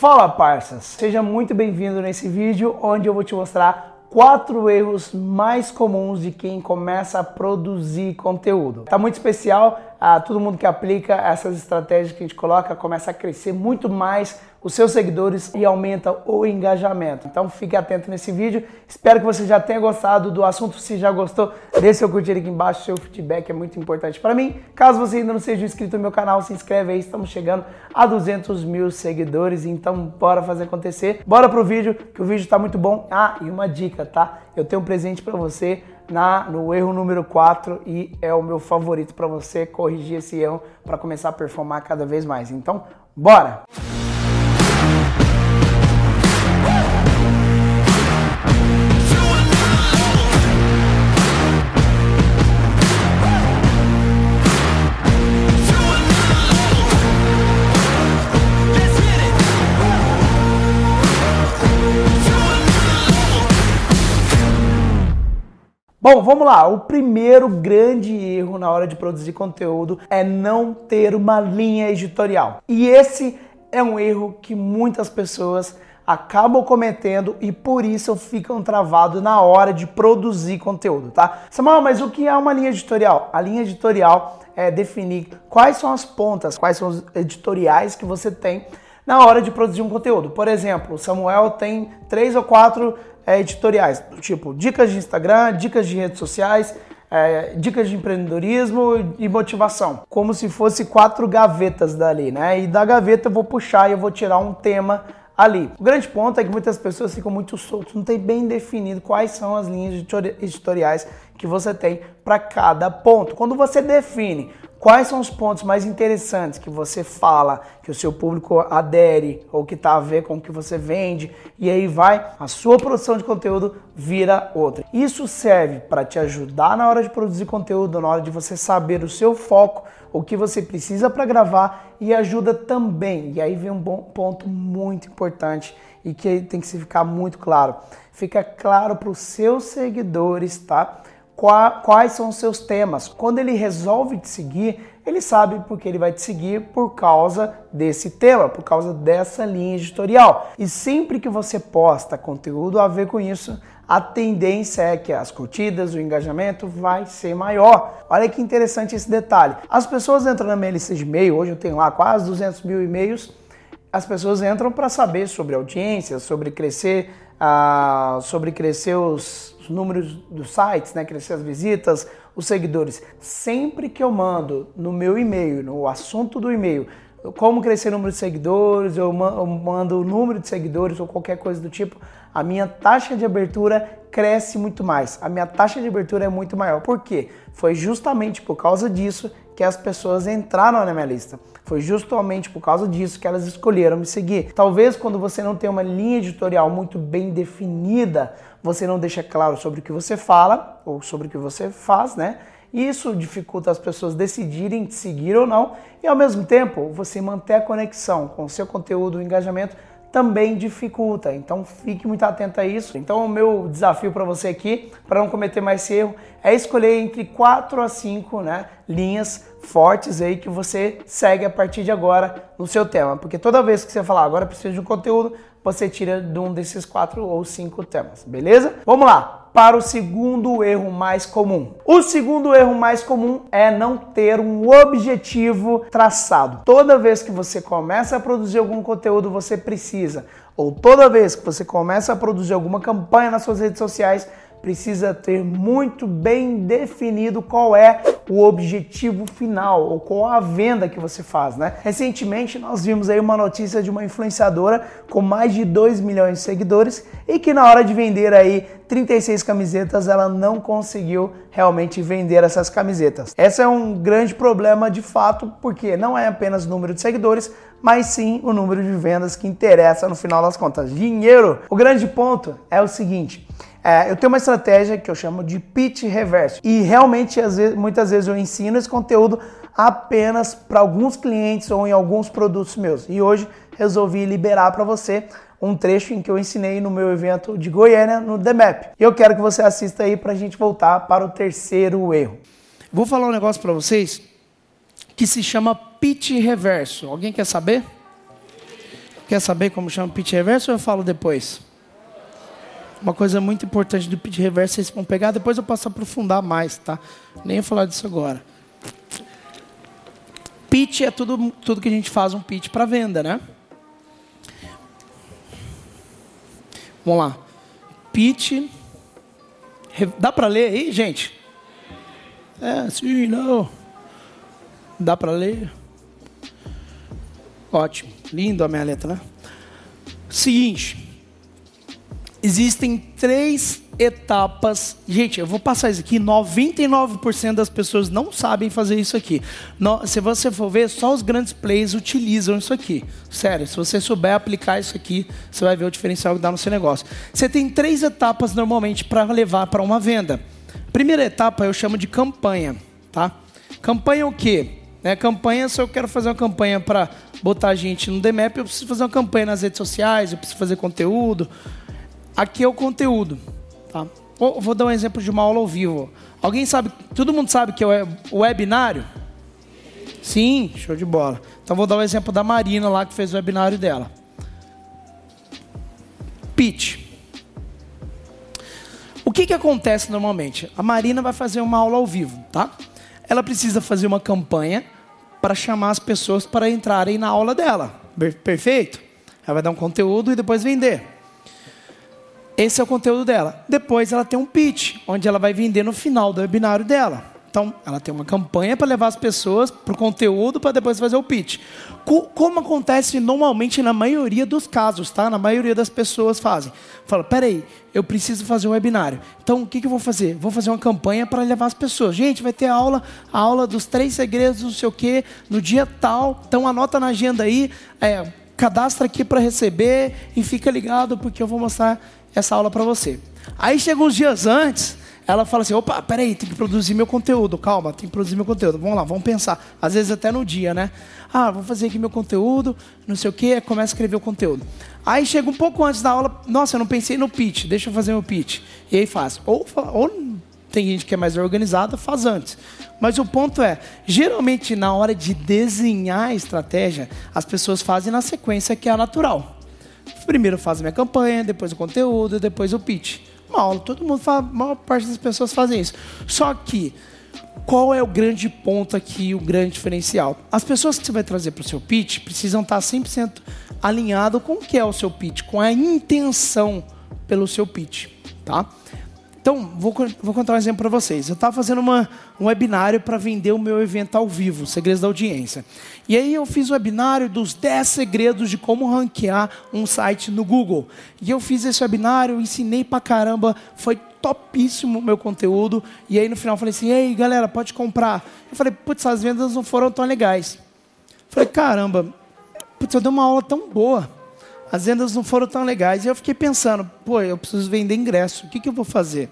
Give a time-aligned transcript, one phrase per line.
[0.00, 5.70] Fala parças, seja muito bem-vindo nesse vídeo onde eu vou te mostrar quatro erros mais
[5.70, 8.84] comuns de quem começa a produzir conteúdo.
[8.84, 13.10] Tá muito especial, ah, todo mundo que aplica essas estratégias que a gente coloca começa
[13.10, 17.26] a crescer muito mais os seus seguidores e aumenta o engajamento.
[17.26, 18.64] Então fique atento nesse vídeo.
[18.86, 20.78] Espero que você já tenha gostado do assunto.
[20.78, 22.84] Se já gostou, deixe seu curtir aqui embaixo.
[22.84, 24.60] Seu feedback é muito importante para mim.
[24.74, 26.98] Caso você ainda não seja inscrito no meu canal, se inscreve aí.
[26.98, 29.64] Estamos chegando a 200 mil seguidores.
[29.64, 31.22] Então bora fazer acontecer.
[31.26, 33.08] Bora pro vídeo, que o vídeo está muito bom.
[33.10, 34.40] Ah, e uma dica, tá?
[34.54, 38.58] Eu tenho um presente para você na, no erro número 4 e é o meu
[38.58, 42.50] favorito para você corrigir esse erro para começar a performar cada vez mais.
[42.50, 42.84] Então,
[43.16, 43.62] bora!
[66.02, 66.66] Bom, vamos lá.
[66.66, 72.62] O primeiro grande erro na hora de produzir conteúdo é não ter uma linha editorial.
[72.66, 73.38] E esse
[73.70, 75.76] é um erro que muitas pessoas
[76.06, 81.42] acabam cometendo e por isso ficam travados na hora de produzir conteúdo, tá?
[81.50, 83.28] Samuel, mas o que é uma linha editorial?
[83.30, 88.30] A linha editorial é definir quais são as pontas, quais são os editoriais que você
[88.30, 88.64] tem
[89.06, 90.30] na hora de produzir um conteúdo.
[90.30, 95.96] Por exemplo, Samuel tem três ou quatro é, editoriais, tipo dicas de Instagram, dicas de
[95.96, 96.74] redes sociais,
[97.10, 102.60] é, dicas de empreendedorismo e motivação, como se fosse quatro gavetas dali, né?
[102.60, 105.04] E da gaveta eu vou puxar e eu vou tirar um tema
[105.36, 105.70] ali.
[105.78, 109.32] O grande ponto é que muitas pessoas ficam muito soltas, não tem bem definido quais
[109.32, 110.04] são as linhas
[110.40, 113.34] editoriais que você tem para cada ponto.
[113.34, 118.10] Quando você define Quais são os pontos mais interessantes que você fala, que o seu
[118.10, 122.30] público adere ou que está a ver com o que você vende e aí vai,
[122.40, 124.82] a sua produção de conteúdo vira outra.
[124.90, 129.04] Isso serve para te ajudar na hora de produzir conteúdo, na hora de você saber
[129.04, 133.32] o seu foco, o que você precisa para gravar e ajuda também.
[133.32, 137.74] E aí vem um bom ponto muito importante e que tem que ficar muito claro.
[138.12, 141.02] Fica claro para os seus seguidores, tá?
[141.40, 143.08] Quais são os seus temas.
[143.08, 148.10] Quando ele resolve te seguir, ele sabe porque ele vai te seguir por causa desse
[148.10, 150.50] tema, por causa dessa linha editorial.
[150.58, 153.58] E sempre que você posta conteúdo a ver com isso,
[153.88, 158.04] a tendência é que as curtidas, o engajamento vai ser maior.
[158.10, 159.56] Olha que interessante esse detalhe.
[159.68, 162.82] As pessoas entram na minha lista de e-mail, hoje eu tenho lá quase 200 mil
[162.82, 163.32] e-mails,
[163.92, 170.50] as pessoas entram para saber sobre audiência, sobre crescer, uh, sobre crescer os números dos
[170.50, 173.02] sites, né, crescer as visitas, os seguidores.
[173.18, 176.86] Sempre que eu mando no meu e-mail, no assunto do e-mail,
[177.36, 181.60] como crescer o número de seguidores, eu mando o número de seguidores ou qualquer coisa
[181.60, 181.96] do tipo,
[182.32, 185.18] a minha taxa de abertura cresce muito mais.
[185.20, 186.80] A minha taxa de abertura é muito maior.
[186.80, 187.28] Por quê?
[187.52, 189.30] Foi justamente por causa disso
[189.60, 191.38] que as pessoas entraram na minha lista.
[191.66, 194.54] Foi justamente por causa disso que elas escolheram me seguir.
[194.54, 198.32] Talvez quando você não tem uma linha editorial muito bem definida,
[198.62, 202.16] você não deixa claro sobre o que você fala ou sobre o que você faz,
[202.16, 202.38] né?
[202.72, 205.72] Isso dificulta as pessoas decidirem te seguir ou não,
[206.02, 209.76] e ao mesmo tempo você manter a conexão com o seu conteúdo, o engajamento
[210.12, 211.32] também dificulta.
[211.32, 212.98] Então fique muito atento a isso.
[212.98, 216.98] Então o meu desafio para você aqui, para não cometer mais esse erro, é escolher
[217.00, 222.50] entre 4 a 5 né, linhas fortes aí que você segue a partir de agora
[222.58, 223.16] no seu tema.
[223.16, 226.52] Porque toda vez que você falar agora preciso de um conteúdo, você tira de um
[226.52, 228.74] desses quatro ou cinco temas, beleza?
[228.86, 229.39] Vamos lá!
[229.52, 231.72] Para o segundo erro mais comum.
[231.84, 236.60] O segundo erro mais comum é não ter um objetivo traçado.
[236.64, 241.44] Toda vez que você começa a produzir algum conteúdo, você precisa, ou toda vez que
[241.44, 244.28] você começa a produzir alguma campanha nas suas redes sociais,
[244.60, 251.00] precisa ter muito bem definido qual é o objetivo final ou qual a venda que
[251.00, 251.74] você faz, né?
[251.82, 256.44] Recentemente nós vimos aí uma notícia de uma influenciadora com mais de 2 milhões de
[256.44, 262.42] seguidores e que na hora de vender aí 36 camisetas ela não conseguiu realmente vender
[262.42, 263.34] essas camisetas.
[263.38, 267.52] Esse é um grande problema de fato, porque não é apenas o número de seguidores,
[267.82, 270.94] mas sim o número de vendas que interessa no final das contas.
[270.94, 271.60] Dinheiro.
[271.68, 273.46] O grande ponto é o seguinte,
[273.82, 276.60] é, eu tenho uma estratégia que eu chamo de pitch reverso.
[276.62, 279.38] E realmente, vezes, muitas vezes, eu ensino esse conteúdo
[279.74, 283.06] apenas para alguns clientes ou em alguns produtos meus.
[283.08, 283.48] E hoje
[283.78, 285.24] resolvi liberar para você
[285.60, 288.84] um trecho em que eu ensinei no meu evento de Goiânia, no The Map.
[288.98, 292.38] E eu quero que você assista aí para a gente voltar para o terceiro erro.
[292.92, 294.29] Vou falar um negócio para vocês
[295.20, 297.06] que se chama pitch reverso.
[297.06, 297.84] Alguém quer saber?
[299.28, 301.60] Quer saber como chama pitch reverso ou eu falo depois?
[303.02, 306.78] Uma coisa muito importante do pitch reverso, vocês vão pegar, depois eu posso aprofundar mais,
[306.78, 306.98] tá?
[307.44, 308.42] Nem vou falar disso agora.
[310.70, 313.40] Pitch é tudo, tudo que a gente faz um pitch para venda, né?
[317.04, 317.36] Vamos lá.
[318.10, 318.52] Pitch.
[320.18, 321.38] Dá para ler aí, gente?
[322.58, 323.79] É, sim, não.
[325.00, 325.72] Dá para ler?
[327.72, 328.12] Ótimo.
[328.30, 329.20] Lindo a minha letra, né?
[330.28, 331.08] Seguinte.
[332.42, 334.96] Existem três etapas.
[335.08, 336.18] Gente, eu vou passar isso aqui.
[336.18, 339.40] 99% das pessoas não sabem fazer isso aqui.
[339.78, 343.02] No, se você for ver, só os grandes players utilizam isso aqui.
[343.30, 346.58] Sério, se você souber aplicar isso aqui, você vai ver o diferencial que dá no
[346.58, 347.06] seu negócio.
[347.32, 350.40] Você tem três etapas normalmente para levar para uma venda.
[350.92, 352.76] Primeira etapa eu chamo de campanha,
[353.10, 353.32] tá?
[353.80, 354.79] Campanha o quê?
[355.02, 357.08] Né, campanha, se eu quero fazer uma campanha para
[357.42, 360.76] botar gente no DMAP, eu preciso fazer uma campanha nas redes sociais, eu preciso fazer
[360.76, 361.48] conteúdo.
[362.36, 363.38] Aqui é o conteúdo.
[363.90, 364.06] Tá?
[364.38, 366.10] Vou dar um exemplo de uma aula ao vivo.
[366.42, 369.04] Alguém sabe, todo mundo sabe que é o webinário?
[370.22, 371.40] Sim, show de bola.
[371.64, 374.10] Então vou dar um exemplo da Marina lá que fez o webinário dela.
[376.54, 376.98] Pitch.
[379.24, 380.70] O que, que acontece normalmente?
[380.76, 382.70] A Marina vai fazer uma aula ao vivo, tá?
[383.30, 384.84] Ela precisa fazer uma campanha
[385.40, 387.94] para chamar as pessoas para entrarem na aula dela.
[388.42, 389.00] Perfeito?
[389.46, 391.04] Ela vai dar um conteúdo e depois vender.
[392.56, 393.64] Esse é o conteúdo dela.
[393.68, 397.24] Depois ela tem um pitch, onde ela vai vender no final do webinário dela.
[397.50, 401.16] Então, ela tem uma campanha para levar as pessoas para o conteúdo para depois fazer
[401.16, 401.58] o pitch.
[402.32, 405.28] Como acontece normalmente na maioria dos casos, tá?
[405.28, 406.72] Na maioria das pessoas fazem.
[407.06, 409.20] Fala, peraí, eu preciso fazer um webinário.
[409.42, 410.36] Então, o que, que eu vou fazer?
[410.36, 412.14] Vou fazer uma campanha para levar as pessoas.
[412.14, 413.02] Gente, vai ter aula,
[413.32, 416.44] a aula dos três segredos, não sei o quê, no dia tal.
[416.46, 417.68] Então, anota na agenda aí,
[418.00, 422.00] é, cadastra aqui para receber e fica ligado porque eu vou mostrar
[422.32, 423.18] essa aula para você.
[423.58, 424.99] Aí chega uns dias antes,
[425.30, 428.44] ela fala assim: opa, peraí, tem que produzir meu conteúdo, calma, tem que produzir meu
[428.44, 428.78] conteúdo.
[428.78, 429.64] Vamos lá, vamos pensar.
[429.80, 430.90] Às vezes até no dia, né?
[431.32, 434.66] Ah, vou fazer aqui meu conteúdo, não sei o quê, começa a escrever o conteúdo.
[435.04, 437.94] Aí chega um pouco antes da aula, nossa, eu não pensei no pitch, deixa eu
[437.94, 438.60] fazer meu pitch.
[438.90, 439.40] E aí faz.
[439.46, 440.10] Ou, ou
[440.70, 442.56] tem gente que é mais organizada, faz antes.
[443.00, 448.20] Mas o ponto é, geralmente na hora de desenhar a estratégia, as pessoas fazem na
[448.20, 449.56] sequência que é a natural.
[450.26, 453.20] Primeiro faz a minha campanha, depois o conteúdo, depois o pitch.
[453.58, 455.94] Aula, todo mundo faz, a maior parte das pessoas fazem isso.
[456.26, 456.94] Só que,
[457.66, 460.38] qual é o grande ponto aqui, o grande diferencial?
[460.50, 463.40] As pessoas que você vai trazer para o seu pitch precisam estar 100%
[463.82, 466.84] alinhado com o que é o seu pitch, com a intenção
[467.26, 468.08] pelo seu pitch,
[468.44, 468.68] tá?
[469.40, 471.28] Então, vou, vou contar um exemplo para vocês.
[471.28, 472.08] Eu estava fazendo uma,
[472.38, 475.64] um webinário para vender o meu evento ao vivo, Segredos da Audiência.
[476.06, 480.44] E aí eu fiz o webinário dos 10 segredos de como ranquear um site no
[480.44, 480.88] Google.
[481.22, 485.82] E eu fiz esse webinário, ensinei para caramba, foi topíssimo o meu conteúdo.
[486.06, 488.22] E aí no final eu falei assim, ei galera, pode comprar.
[488.50, 490.58] Eu falei, putz, as vendas não foram tão legais.
[491.08, 492.14] Eu falei, caramba,
[492.78, 494.19] putz, eu dei uma aula tão boa
[494.70, 496.04] as vendas não foram tão legais.
[496.04, 499.28] E eu fiquei pensando, pô, eu preciso vender ingresso, o que, que eu vou fazer?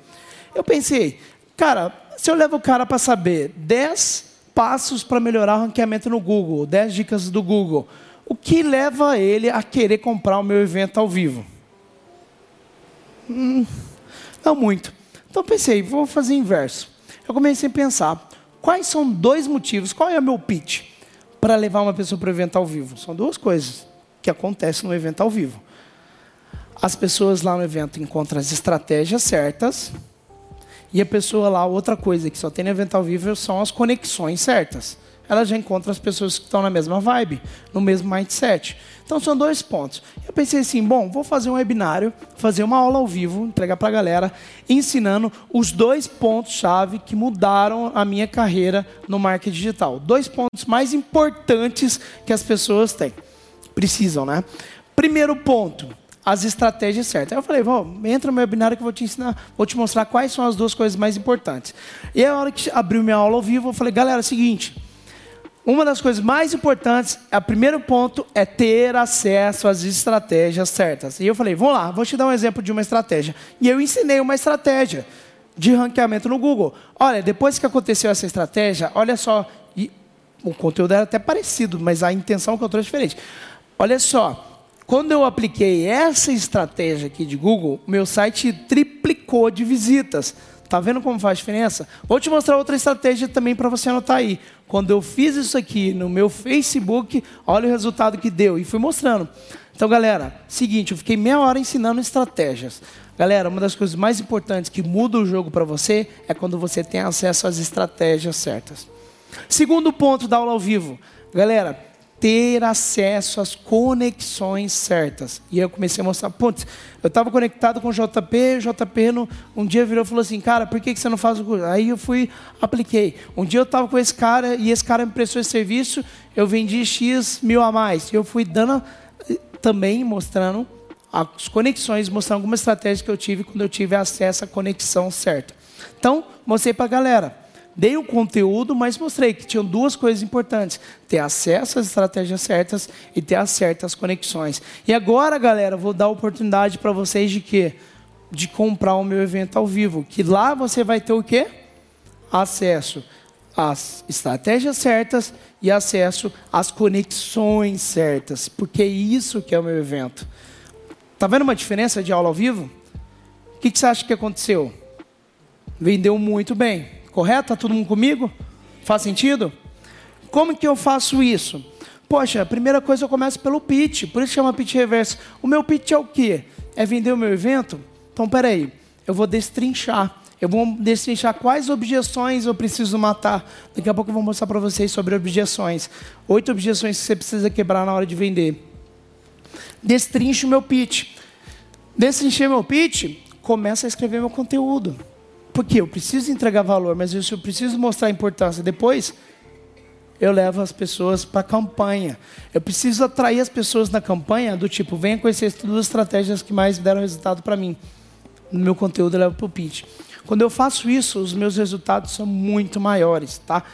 [0.55, 1.21] Eu pensei,
[1.57, 4.25] cara, se eu levo o cara para saber 10
[4.55, 7.87] passos para melhorar o ranqueamento no Google, 10 dicas do Google,
[8.27, 11.47] o que leva ele a querer comprar o meu evento ao vivo?
[13.31, 13.65] Hum,
[14.45, 14.93] não muito.
[15.31, 16.91] Então pensei, vou fazer inverso.
[17.27, 18.29] Eu comecei a pensar,
[18.61, 20.83] quais são dois motivos, qual é o meu pitch
[21.41, 22.97] para levar uma pessoa para o evento ao vivo?
[22.97, 23.87] São duas coisas
[24.23, 25.61] que acontece no evento ao vivo.
[26.81, 29.93] As pessoas lá no evento encontram as estratégias certas
[30.93, 33.71] e a pessoa lá, outra coisa que só tem no evento ao vivo são as
[33.71, 34.97] conexões certas.
[35.29, 37.43] Ela já encontra as pessoas que estão na mesma vibe,
[37.75, 38.79] no mesmo mindset.
[39.05, 40.03] Então são dois pontos.
[40.27, 43.89] Eu pensei assim, bom, vou fazer um webinário, fazer uma aula ao vivo, entregar para
[43.89, 44.33] a galera,
[44.67, 50.01] ensinando os dois pontos-chave que mudaram a minha carreira no marketing digital.
[50.01, 53.13] Dois pontos mais importantes que as pessoas têm
[53.79, 54.43] precisam, né?
[54.97, 55.87] Primeiro ponto,
[56.27, 57.31] as estratégias certas.
[57.31, 59.77] Aí eu falei, vamos, entra no meu webinário que eu vou te ensinar, vou te
[59.77, 61.73] mostrar quais são as duas coisas mais importantes.
[62.13, 64.83] E a hora que abriu minha aula ao vivo, eu falei, galera, é o seguinte,
[65.65, 71.21] uma das coisas mais importantes, o primeiro ponto é ter acesso às estratégias certas.
[71.21, 73.33] E eu falei, vamos lá, vou te dar um exemplo de uma estratégia.
[73.61, 75.07] E eu ensinei uma estratégia
[75.57, 76.75] de ranqueamento no Google.
[76.99, 79.49] Olha, depois que aconteceu essa estratégia, olha só,
[80.43, 83.17] o conteúdo era até parecido, mas a intenção que eu trouxe é diferente.
[83.79, 90.35] Olha só, quando eu apliquei essa estratégia aqui de Google, meu site triplicou de visitas.
[90.69, 91.87] Tá vendo como faz diferença?
[92.03, 94.41] Vou te mostrar outra estratégia também para você anotar aí.
[94.67, 98.59] Quando eu fiz isso aqui no meu Facebook, olha o resultado que deu.
[98.59, 99.29] E fui mostrando.
[99.75, 102.83] Então, galera, seguinte, eu fiquei meia hora ensinando estratégias.
[103.17, 106.83] Galera, uma das coisas mais importantes que muda o jogo para você é quando você
[106.83, 108.89] tem acesso às estratégias certas.
[109.49, 110.99] Segundo ponto da aula ao vivo.
[111.33, 111.88] Galera,
[112.21, 115.41] ter acesso às conexões certas.
[115.51, 116.67] E aí eu comecei a mostrar, putz,
[117.03, 120.41] eu estava conectado com o JP, o JP no, um dia virou e falou assim,
[120.41, 121.65] cara, por que, que você não faz o curso?
[121.65, 122.29] Aí eu fui,
[122.61, 123.17] apliquei.
[123.37, 126.47] Um dia eu estava com esse cara e esse cara me prestou esse serviço, eu
[126.47, 128.13] vendi X mil a mais.
[128.13, 128.83] E eu fui dando,
[129.63, 130.67] também mostrando
[131.13, 135.55] as conexões, mostrando alguma estratégia que eu tive quando eu tive acesso à conexão certa.
[135.99, 137.48] Então, mostrei para a galera
[137.79, 142.89] dei o conteúdo, mas mostrei que tinham duas coisas importantes: ter acesso às estratégias certas
[143.15, 144.61] e ter as certas conexões.
[144.87, 147.77] E agora, galera, vou dar a oportunidade para vocês de quê?
[148.33, 151.47] De comprar o meu evento ao vivo, que lá você vai ter o quê?
[152.33, 153.05] Acesso
[153.57, 155.33] às estratégias certas
[155.63, 160.27] e acesso às conexões certas, porque é isso que é o meu evento.
[161.19, 162.71] Tá vendo uma diferença de aula ao vivo?
[163.57, 164.73] O que, que você acha que aconteceu?
[165.81, 167.53] Vendeu muito bem Correto?
[167.53, 168.31] Está todo mundo comigo?
[168.85, 169.53] Faz sentido?
[170.31, 171.67] Como que eu faço isso?
[172.09, 175.19] Poxa, a primeira coisa eu começo pelo pitch, por isso chama pitch reverso.
[175.43, 176.45] O meu pitch é o quê?
[176.77, 177.81] É vender o meu evento?
[178.13, 178.73] Então, peraí,
[179.05, 180.17] eu vou destrinchar.
[180.41, 183.45] Eu vou destrinchar quais objeções eu preciso matar.
[183.75, 185.91] Daqui a pouco eu vou mostrar para vocês sobre objeções.
[186.29, 188.65] Oito objeções que você precisa quebrar na hora de vender.
[189.83, 191.17] Destrincho o meu pitch.
[191.97, 194.97] Destrinchei meu pitch, começa a escrever meu conteúdo.
[195.59, 198.63] Porque eu preciso entregar valor, mas eu preciso mostrar importância.
[198.63, 199.13] Depois,
[200.21, 202.17] eu levo as pessoas para a campanha.
[202.55, 206.53] Eu preciso atrair as pessoas na campanha do tipo, venha conhecer as duas estratégias que
[206.53, 207.77] mais deram resultado para mim.
[208.53, 209.83] No meu conteúdo eu levo para o pitch.
[210.25, 213.65] Quando eu faço isso, os meus resultados são muito maiores, tá?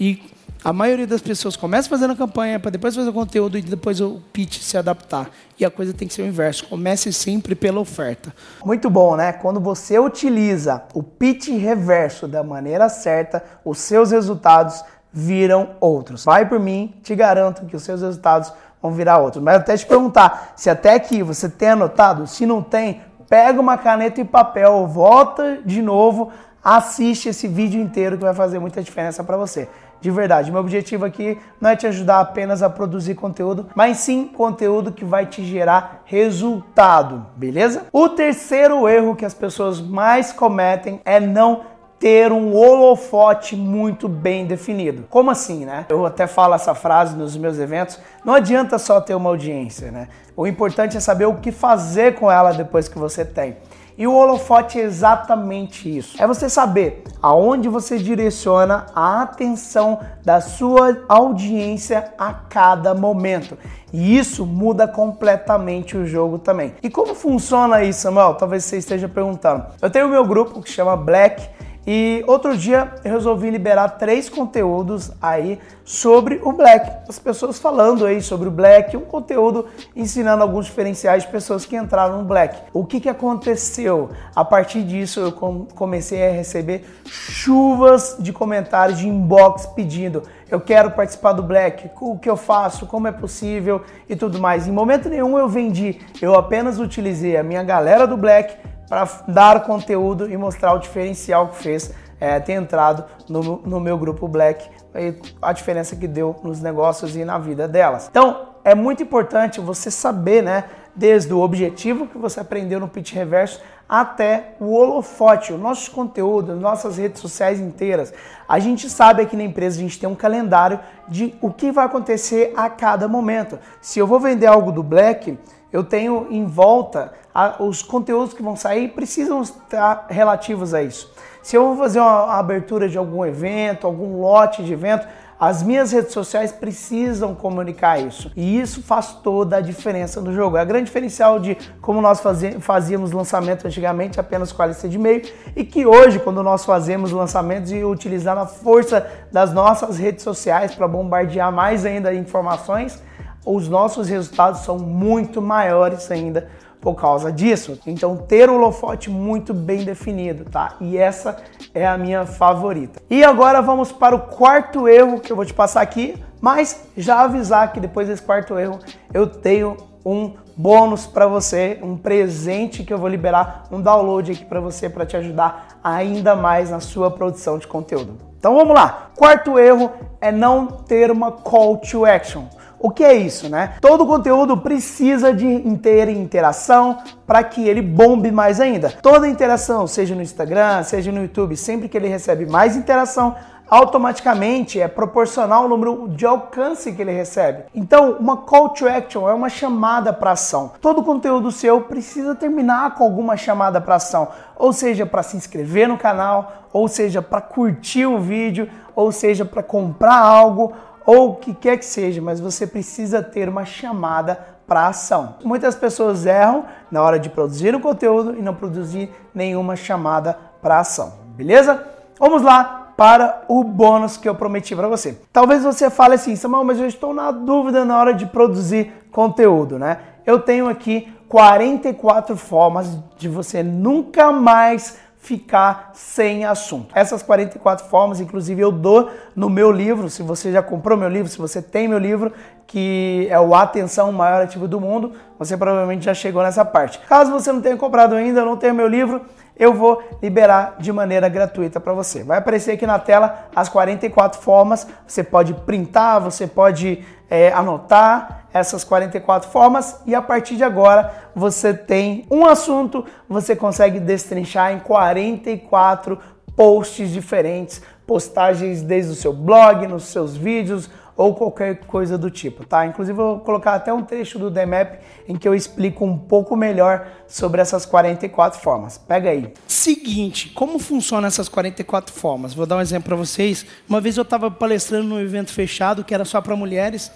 [0.00, 0.20] E
[0.62, 3.98] a maioria das pessoas começa fazendo a campanha para depois fazer o conteúdo e depois
[4.00, 5.30] o pitch se adaptar.
[5.58, 6.66] E a coisa tem que ser o inverso.
[6.68, 8.32] Comece sempre pela oferta.
[8.64, 9.32] Muito bom, né?
[9.32, 16.26] Quando você utiliza o pitch reverso da maneira certa, os seus resultados viram outros.
[16.26, 18.52] Vai por mim, te garanto que os seus resultados
[18.82, 19.42] vão virar outros.
[19.42, 22.26] Mas até te perguntar se até aqui você tem anotado.
[22.26, 23.00] Se não tem,
[23.30, 26.30] pega uma caneta e papel, volta de novo,
[26.62, 29.66] assiste esse vídeo inteiro que vai fazer muita diferença para você
[30.00, 30.50] de verdade.
[30.50, 35.04] Meu objetivo aqui não é te ajudar apenas a produzir conteúdo, mas sim conteúdo que
[35.04, 37.86] vai te gerar resultado, beleza?
[37.92, 41.62] O terceiro erro que as pessoas mais cometem é não
[42.00, 45.04] ter um holofote muito bem definido.
[45.10, 45.84] Como assim, né?
[45.90, 50.08] Eu até falo essa frase nos meus eventos, não adianta só ter uma audiência, né?
[50.34, 53.58] O importante é saber o que fazer com ela depois que você tem.
[53.96, 56.20] E o holofote é exatamente isso.
[56.22, 63.56] É você saber aonde você direciona a atenção da sua audiência a cada momento.
[63.92, 66.74] E isso muda completamente o jogo também.
[66.82, 68.34] E como funciona isso, Samuel?
[68.34, 69.66] Talvez você esteja perguntando.
[69.82, 71.48] Eu tenho o meu grupo que chama Black
[71.86, 77.08] e outro dia eu resolvi liberar três conteúdos aí sobre o Black.
[77.08, 81.76] As pessoas falando aí sobre o Black, um conteúdo ensinando alguns diferenciais de pessoas que
[81.76, 82.58] entraram no Black.
[82.72, 84.10] O que, que aconteceu?
[84.36, 85.32] A partir disso eu
[85.74, 92.18] comecei a receber chuvas de comentários de inbox pedindo eu quero participar do Black, o
[92.18, 94.66] que eu faço, como é possível e tudo mais.
[94.66, 98.56] Em momento nenhum eu vendi, eu apenas utilizei a minha galera do Black
[98.90, 103.96] para dar conteúdo e mostrar o diferencial que fez é, ter entrado no, no meu
[103.96, 108.08] grupo Black e a diferença que deu nos negócios e na vida delas.
[108.10, 113.12] Então, é muito importante você saber, né, desde o objetivo que você aprendeu no pitch
[113.12, 118.12] reverso até o holofote, o nosso conteúdo, nossas redes sociais inteiras.
[118.48, 121.86] A gente sabe aqui na empresa, a gente tem um calendário de o que vai
[121.86, 123.56] acontecer a cada momento.
[123.80, 125.38] Se eu vou vender algo do Black,
[125.72, 131.12] eu tenho em volta a, os conteúdos que vão sair precisam estar relativos a isso.
[131.42, 135.06] Se eu vou fazer uma abertura de algum evento, algum lote de evento,
[135.40, 138.30] as minhas redes sociais precisam comunicar isso.
[138.36, 140.58] E isso faz toda a diferença no jogo.
[140.58, 142.20] É a grande diferencial de como nós
[142.60, 145.22] fazíamos lançamento antigamente apenas com a lista de e-mail
[145.56, 150.74] e que hoje, quando nós fazemos lançamentos e utilizando a força das nossas redes sociais
[150.74, 153.02] para bombardear mais ainda informações,
[153.44, 156.48] os nossos resultados são muito maiores ainda
[156.80, 157.78] por causa disso.
[157.86, 160.76] Então, ter o holofote muito bem definido, tá?
[160.80, 161.36] E essa
[161.74, 163.00] é a minha favorita.
[163.10, 167.20] E agora vamos para o quarto erro que eu vou te passar aqui, mas já
[167.20, 168.78] avisar que depois desse quarto erro
[169.12, 174.44] eu tenho um bônus para você, um presente que eu vou liberar, um download aqui
[174.44, 178.16] para você para te ajudar ainda mais na sua produção de conteúdo.
[178.38, 179.10] Então vamos lá.
[179.16, 182.44] Quarto erro é não ter uma call to action.
[182.82, 183.74] O que é isso, né?
[183.78, 186.96] Todo conteúdo precisa de ter interação
[187.26, 188.90] para que ele bombe mais ainda.
[189.02, 193.36] Toda interação, seja no Instagram, seja no YouTube, sempre que ele recebe mais interação,
[193.68, 197.64] automaticamente é proporcional ao número de alcance que ele recebe.
[197.74, 200.72] Então, uma call to action é uma chamada para ação.
[200.80, 205.86] Todo conteúdo seu precisa terminar com alguma chamada para ação, ou seja, para se inscrever
[205.86, 210.72] no canal, ou seja, para curtir o vídeo, ou seja, para comprar algo
[211.06, 215.36] ou o que quer que seja, mas você precisa ter uma chamada para ação.
[215.44, 220.78] Muitas pessoas erram na hora de produzir o conteúdo e não produzir nenhuma chamada para
[220.78, 221.84] ação, beleza?
[222.18, 225.18] Vamos lá para o bônus que eu prometi para você.
[225.32, 229.78] Talvez você fale assim, Samuel, mas eu estou na dúvida na hora de produzir conteúdo,
[229.78, 229.98] né?
[230.26, 236.88] Eu tenho aqui 44 formas de você nunca mais ficar sem assunto.
[236.94, 240.08] Essas 44 formas, inclusive, eu dou no meu livro.
[240.08, 242.32] Se você já comprou meu livro, se você tem meu livro,
[242.66, 246.98] que é o Atenção, maior ativo do mundo, você provavelmente já chegou nessa parte.
[247.00, 249.20] Caso você não tenha comprado ainda, não tenha meu livro,
[249.60, 252.24] eu vou liberar de maneira gratuita para você.
[252.24, 254.86] Vai aparecer aqui na tela as 44 formas.
[255.06, 261.12] Você pode printar, você pode é, anotar essas 44 formas e a partir de agora
[261.36, 266.18] você tem um assunto, você consegue destrinchar em 44
[266.56, 270.88] posts diferentes, postagens desde o seu blog, nos seus vídeos,
[271.20, 272.86] ou qualquer coisa do tipo, tá?
[272.86, 276.56] Inclusive eu vou colocar até um trecho do DMAP em que eu explico um pouco
[276.56, 278.96] melhor sobre essas 44 formas.
[278.96, 279.52] Pega aí.
[279.66, 282.54] Seguinte, como funcionam essas 44 formas?
[282.54, 283.66] Vou dar um exemplo para vocês.
[283.86, 287.12] Uma vez eu estava palestrando num evento fechado que era só para mulheres.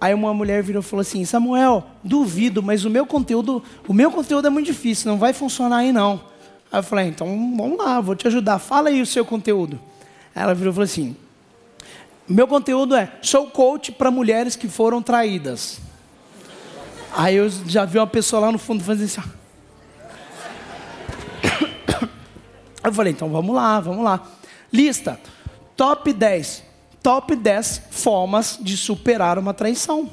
[0.00, 4.12] Aí uma mulher virou e falou assim: "Samuel, duvido, mas o meu conteúdo, o meu
[4.12, 6.20] conteúdo é muito difícil, não vai funcionar aí não".
[6.70, 7.26] Aí eu falei: "Então,
[7.56, 8.60] vamos lá, vou te ajudar.
[8.60, 9.80] Fala aí o seu conteúdo".
[10.36, 11.16] Aí ela virou e falou assim:
[12.28, 15.80] meu conteúdo é sou coach para mulheres que foram traídas.
[17.16, 19.20] Aí eu já vi uma pessoa lá no fundo fazendo assim.
[22.82, 24.20] Eu falei, então vamos lá, vamos lá.
[24.72, 25.18] Lista.
[25.76, 26.64] Top 10.
[27.02, 30.10] Top 10 formas de superar uma traição.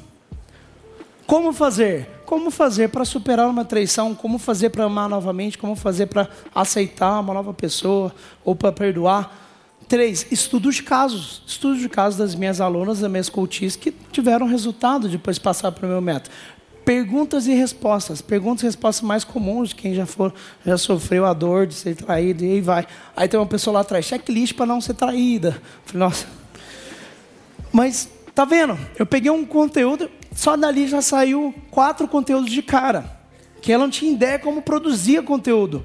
[1.26, 2.08] Como fazer?
[2.24, 4.14] Como fazer para superar uma traição?
[4.14, 5.58] Como fazer para amar novamente?
[5.58, 8.14] Como fazer para aceitar uma nova pessoa?
[8.44, 9.41] Ou para perdoar?
[9.92, 11.42] Três, estudos de casos.
[11.46, 15.70] Estudos de casos das minhas alunas, das minhas coaches, que tiveram resultado depois de passar
[15.70, 16.34] para o meu método.
[16.82, 18.22] Perguntas e respostas.
[18.22, 20.32] Perguntas e respostas mais comuns de quem já, for,
[20.64, 22.86] já sofreu a dor de ser traído e aí vai.
[23.14, 25.60] Aí tem uma pessoa lá atrás, checklist para não ser traída.
[25.84, 26.26] Falei, nossa.
[27.70, 28.78] Mas, tá vendo?
[28.98, 33.14] Eu peguei um conteúdo, só dali já saiu quatro conteúdos de cara.
[33.60, 35.84] Que ela não tinha ideia como produzia conteúdo.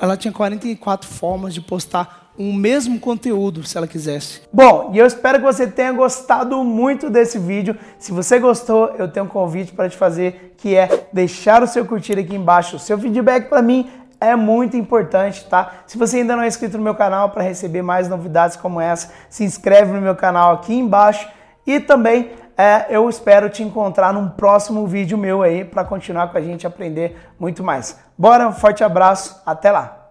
[0.00, 4.42] Ela tinha 44 formas de postar o mesmo conteúdo, se ela quisesse.
[4.52, 7.76] Bom, e eu espero que você tenha gostado muito desse vídeo.
[7.98, 11.84] Se você gostou, eu tenho um convite para te fazer, que é deixar o seu
[11.84, 12.76] curtir aqui embaixo.
[12.76, 13.90] O seu feedback para mim
[14.20, 15.82] é muito importante, tá?
[15.86, 19.12] Se você ainda não é inscrito no meu canal para receber mais novidades como essa,
[19.28, 21.28] se inscreve no meu canal aqui embaixo
[21.66, 26.38] e também é, eu espero te encontrar num próximo vídeo meu aí para continuar com
[26.38, 27.98] a gente aprender muito mais.
[28.16, 30.01] Bora, um forte abraço, até lá!